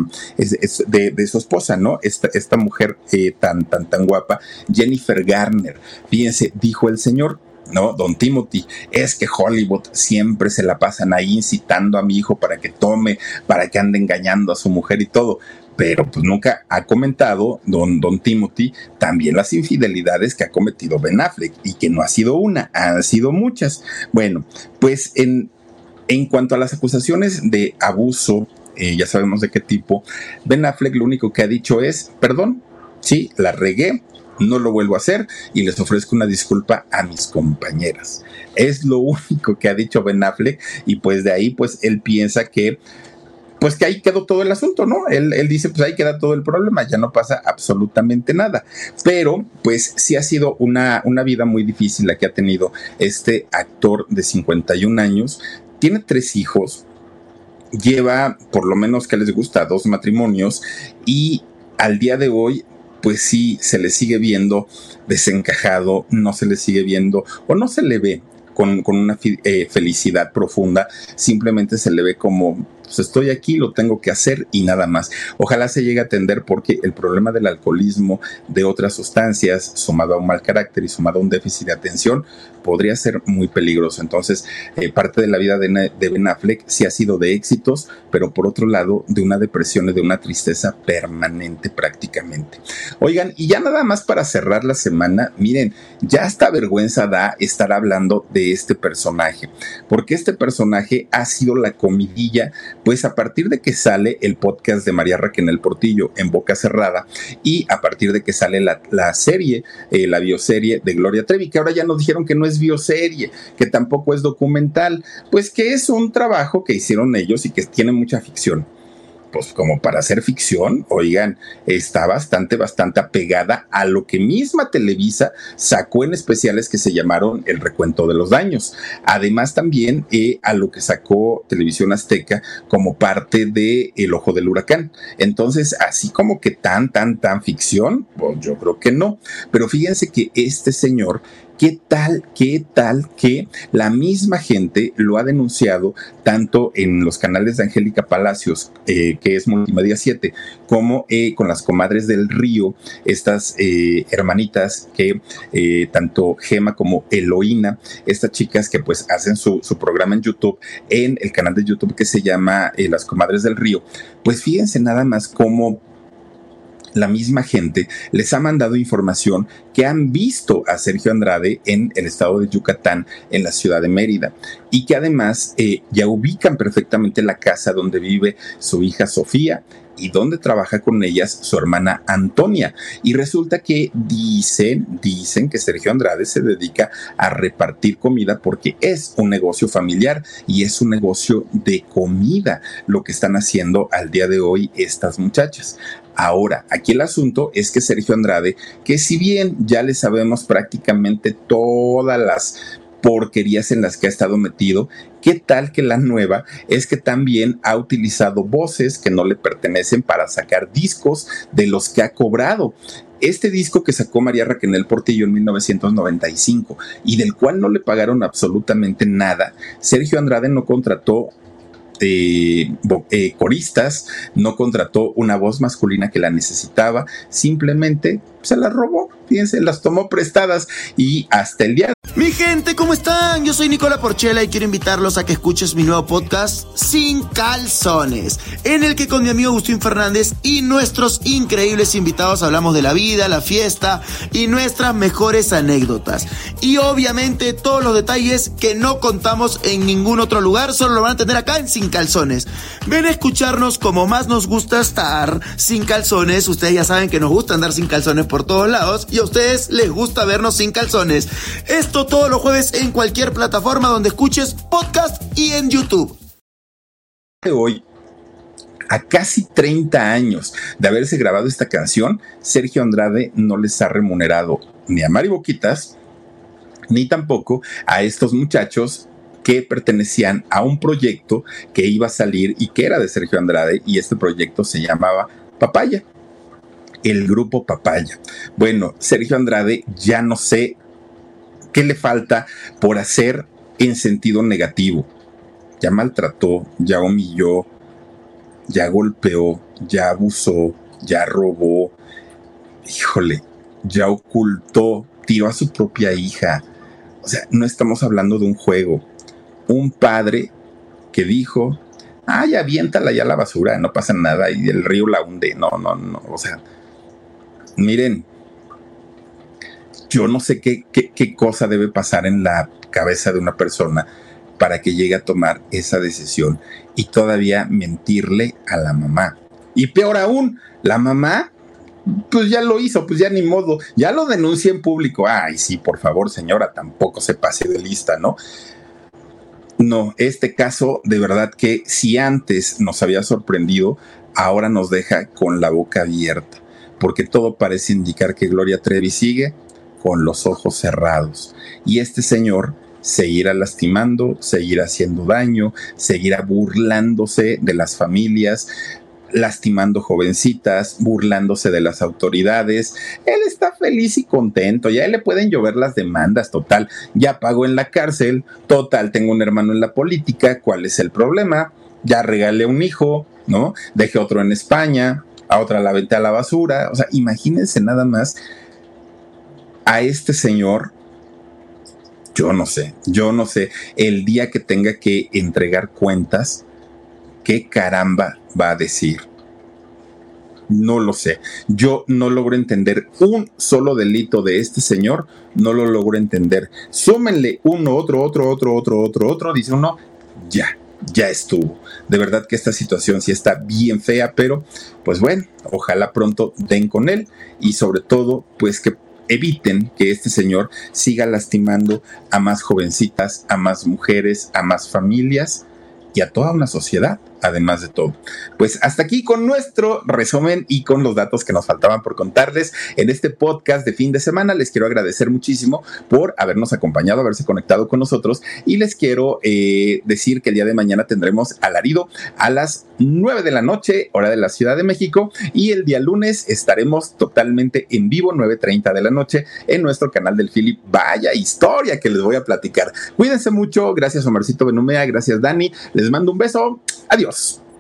[0.87, 1.99] de, su esposa, ¿no?
[2.01, 4.39] Esta, esta mujer eh, tan, tan, tan guapa,
[4.73, 5.77] Jennifer Garner.
[6.09, 7.39] Fíjense, dijo el señor,
[7.71, 7.93] ¿no?
[7.93, 12.57] Don Timothy, es que Hollywood siempre se la pasan ahí incitando a mi hijo para
[12.57, 15.39] que tome, para que ande engañando a su mujer y todo
[15.81, 21.19] pero pues nunca ha comentado don, don Timothy también las infidelidades que ha cometido Ben
[21.19, 23.83] Affleck y que no ha sido una, han sido muchas.
[24.11, 24.45] Bueno,
[24.79, 25.49] pues en,
[26.07, 30.03] en cuanto a las acusaciones de abuso, eh, ya sabemos de qué tipo,
[30.45, 32.61] Ben Affleck lo único que ha dicho es, perdón,
[32.99, 34.03] sí, la regué,
[34.39, 35.25] no lo vuelvo a hacer
[35.55, 38.23] y les ofrezco una disculpa a mis compañeras.
[38.55, 38.99] Es lo
[39.31, 42.77] único que ha dicho Ben Affleck y pues de ahí pues él piensa que
[43.61, 45.07] pues que ahí quedó todo el asunto, ¿no?
[45.07, 48.65] Él, dice, pues ahí queda todo el problema, ya no pasa absolutamente nada.
[49.03, 53.45] Pero, pues sí ha sido una, una vida muy difícil la que ha tenido este
[53.51, 55.41] actor de 51 años.
[55.77, 56.85] Tiene tres hijos,
[57.71, 60.63] lleva, por lo menos que les gusta, dos matrimonios
[61.05, 61.43] y
[61.77, 62.65] al día de hoy
[63.03, 64.67] pues sí se le sigue viendo
[65.07, 68.23] desencajado, no se le sigue viendo o no se le ve
[68.55, 74.01] con, una eh, felicidad profunda, simplemente se le ve como pues estoy aquí, lo tengo
[74.01, 75.11] que hacer y nada más.
[75.37, 80.17] Ojalá se llegue a atender porque el problema del alcoholismo, de otras sustancias, sumado a
[80.17, 82.25] un mal carácter y sumado a un déficit de atención,
[82.61, 84.01] podría ser muy peligroso.
[84.01, 87.87] Entonces, eh, parte de la vida de, de, Ben Affleck sí ha sido de éxitos,
[88.11, 92.59] pero por otro lado, de una depresión y de una tristeza permanente prácticamente.
[92.99, 97.71] Oigan, y ya nada más para cerrar la semana, miren, ya hasta vergüenza da estar
[97.71, 99.49] hablando de este personaje,
[99.87, 102.51] porque este personaje ha sido la comidilla
[102.83, 107.07] pues a partir de que sale el podcast de María Raquel Portillo en boca cerrada
[107.43, 111.57] y a partir de que sale la, serie, eh, la bioserie de Gloria Trevi, que
[111.57, 115.89] ahora ya nos dijeron que no es bioserie, que tampoco es documental, pues que es
[115.89, 118.65] un trabajo que hicieron ellos y que tiene mucha ficción
[119.31, 125.31] pues como para hacer ficción, oigan, está bastante, bastante apegada a lo que misma Televisa
[125.55, 128.73] sacó en especiales que se llamaron El recuento de los daños.
[129.05, 134.49] Además también eh, a lo que sacó Televisión Azteca como parte de El Ojo del
[134.49, 134.91] Huracán.
[135.17, 139.19] Entonces, así como que tan, tan, tan ficción, pues yo creo que no.
[139.51, 141.21] Pero fíjense que este señor
[141.61, 145.93] ¿Qué tal, qué tal que la misma gente lo ha denunciado
[146.23, 150.33] tanto en los canales de Angélica Palacios, eh, que es Multimedia 7,
[150.67, 152.73] como eh, con las comadres del río,
[153.05, 155.21] estas eh, hermanitas que
[155.91, 160.57] tanto Gema como Eloína, estas chicas que pues hacen su, su, programa en YouTube,
[160.89, 163.83] en el canal de YouTube que se llama Las Comadres del Río,
[164.23, 165.79] pues fíjense nada más cómo
[166.93, 172.05] la misma gente les ha mandado información que han visto a Sergio Andrade en el
[172.05, 174.33] estado de Yucatán, en la ciudad de Mérida,
[174.69, 179.63] y que además eh, ya ubican perfectamente la casa donde vive su hija Sofía
[180.01, 182.73] y donde trabaja con ellas su hermana Antonia.
[183.03, 189.13] Y resulta que dicen, dicen que Sergio Andrade se dedica a repartir comida porque es
[189.17, 194.27] un negocio familiar y es un negocio de comida lo que están haciendo al día
[194.27, 195.77] de hoy estas muchachas.
[196.15, 201.31] Ahora, aquí el asunto es que Sergio Andrade, que si bien ya le sabemos prácticamente
[201.31, 204.89] todas las porquerías en las que ha estado metido,
[205.21, 210.01] ¿qué tal que la nueva es que también ha utilizado voces que no le pertenecen
[210.01, 212.73] para sacar discos de los que ha cobrado?
[213.19, 218.23] Este disco que sacó María Raquel Portillo en 1995 y del cual no le pagaron
[218.23, 221.29] absolutamente nada, Sergio Andrade no contrató
[222.01, 222.75] este,
[223.11, 229.61] eh, coristas, no contrató una voz masculina que la necesitaba, simplemente se la robó, fíjense,
[229.61, 233.45] las tomó prestadas y hasta el día mi gente, ¿cómo están?
[233.45, 238.37] Yo soy Nicola Porchela y quiero invitarlos a que escuches mi nuevo podcast Sin Calzones,
[238.65, 242.91] en el que con mi amigo Agustín Fernández y nuestros increíbles invitados hablamos de la
[242.91, 244.01] vida, la fiesta
[244.33, 246.27] y nuestras mejores anécdotas.
[246.59, 251.13] Y obviamente todos los detalles que no contamos en ningún otro lugar, solo lo van
[251.13, 252.47] a tener acá en Sin Calzones.
[252.87, 256.47] Ven a escucharnos como más nos gusta estar sin calzones.
[256.47, 259.69] Ustedes ya saben que nos gusta andar sin calzones por todos lados y a ustedes
[259.69, 261.27] les gusta vernos sin calzones.
[261.67, 266.17] Esto todos los jueves en cualquier plataforma donde escuches podcast y en YouTube.
[267.53, 267.83] Hoy,
[268.89, 274.59] a casi 30 años de haberse grabado esta canción, Sergio Andrade no les ha remunerado
[274.87, 275.97] ni a Mari Boquitas,
[276.89, 279.07] ni tampoco a estos muchachos
[279.43, 283.81] que pertenecían a un proyecto que iba a salir y que era de Sergio Andrade
[283.85, 285.27] y este proyecto se llamaba
[285.59, 286.03] Papaya
[287.03, 288.19] el grupo Papaya.
[288.57, 290.77] Bueno, Sergio Andrade ya no sé
[291.71, 292.47] ¿Qué le falta
[292.81, 293.45] por hacer
[293.79, 295.05] en sentido negativo?
[295.79, 297.65] Ya maltrató, ya humilló,
[298.67, 301.91] ya golpeó, ya abusó, ya robó,
[302.85, 303.41] híjole,
[303.83, 306.61] ya ocultó, tiró a su propia hija.
[307.23, 309.01] O sea, no estamos hablando de un juego.
[309.71, 310.51] Un padre
[311.13, 311.79] que dijo,
[312.25, 315.55] ay, aviéntala ya la basura, no pasa nada y el río la hunde.
[315.55, 316.21] No, no, no.
[316.29, 316.59] O sea,
[317.77, 318.25] miren,
[320.09, 324.05] yo no sé qué, qué, cosa debe pasar en la cabeza de una persona
[324.57, 326.59] para que llegue a tomar esa decisión
[326.95, 329.37] y todavía mentirle a la mamá.
[329.73, 331.53] Y peor aún, la mamá,
[332.29, 335.27] pues ya lo hizo, pues ya ni modo, ya lo denuncia en público.
[335.27, 338.35] Ay, sí, por favor, señora, tampoco se pase de lista, ¿no?
[339.81, 343.97] No, este caso de verdad que si antes nos había sorprendido,
[344.35, 346.59] ahora nos deja con la boca abierta,
[346.99, 349.55] porque todo parece indicar que Gloria Trevi sigue
[350.03, 351.55] con los ojos cerrados.
[351.83, 358.67] Y este señor seguirá lastimando, seguirá haciendo daño, seguirá burlándose de las familias,
[359.33, 362.95] lastimando jovencitas, burlándose de las autoridades.
[363.25, 367.75] Él está feliz y contento, ya le pueden llover las demandas, total, ya pagó en
[367.75, 371.73] la cárcel, total, tengo un hermano en la política, ¿cuál es el problema?
[372.03, 373.73] Ya regalé un hijo, ¿no?
[373.93, 378.05] Dejé otro en España, a otra la vente a la basura, o sea, imagínense nada
[378.05, 378.35] más
[379.85, 380.91] a este señor,
[382.33, 386.65] yo no sé, yo no sé, el día que tenga que entregar cuentas,
[387.43, 389.21] ¿qué caramba va a decir?
[390.69, 391.39] No lo sé.
[391.67, 396.69] Yo no logro entender un solo delito de este señor, no lo logro entender.
[396.89, 399.97] Súmenle uno, otro, otro, otro, otro, otro, otro, dice uno,
[400.49, 400.77] ya,
[401.13, 401.79] ya estuvo.
[402.07, 404.63] De verdad que esta situación sí está bien fea, pero
[405.03, 407.27] pues bueno, ojalá pronto den con él
[407.59, 408.95] y sobre todo, pues que
[409.27, 415.65] eviten que este señor siga lastimando a más jovencitas, a más mujeres, a más familias
[416.13, 417.19] y a toda una sociedad.
[417.41, 418.15] Además de todo.
[418.57, 422.73] Pues hasta aquí con nuestro resumen y con los datos que nos faltaban por contarles
[422.97, 424.53] en este podcast de fin de semana.
[424.53, 430.01] Les quiero agradecer muchísimo por habernos acompañado, haberse conectado con nosotros y les quiero eh,
[430.05, 434.29] decir que el día de mañana tendremos alarido a las 9 de la noche, hora
[434.29, 439.01] de la Ciudad de México, y el día lunes estaremos totalmente en vivo, 9.30 de
[439.01, 440.79] la noche, en nuestro canal del Philip.
[440.91, 442.91] Vaya historia que les voy a platicar.
[443.17, 447.30] Cuídense mucho, gracias Omarcito Benumea, gracias Dani, les mando un beso, adiós.
[447.31, 447.70] Adios.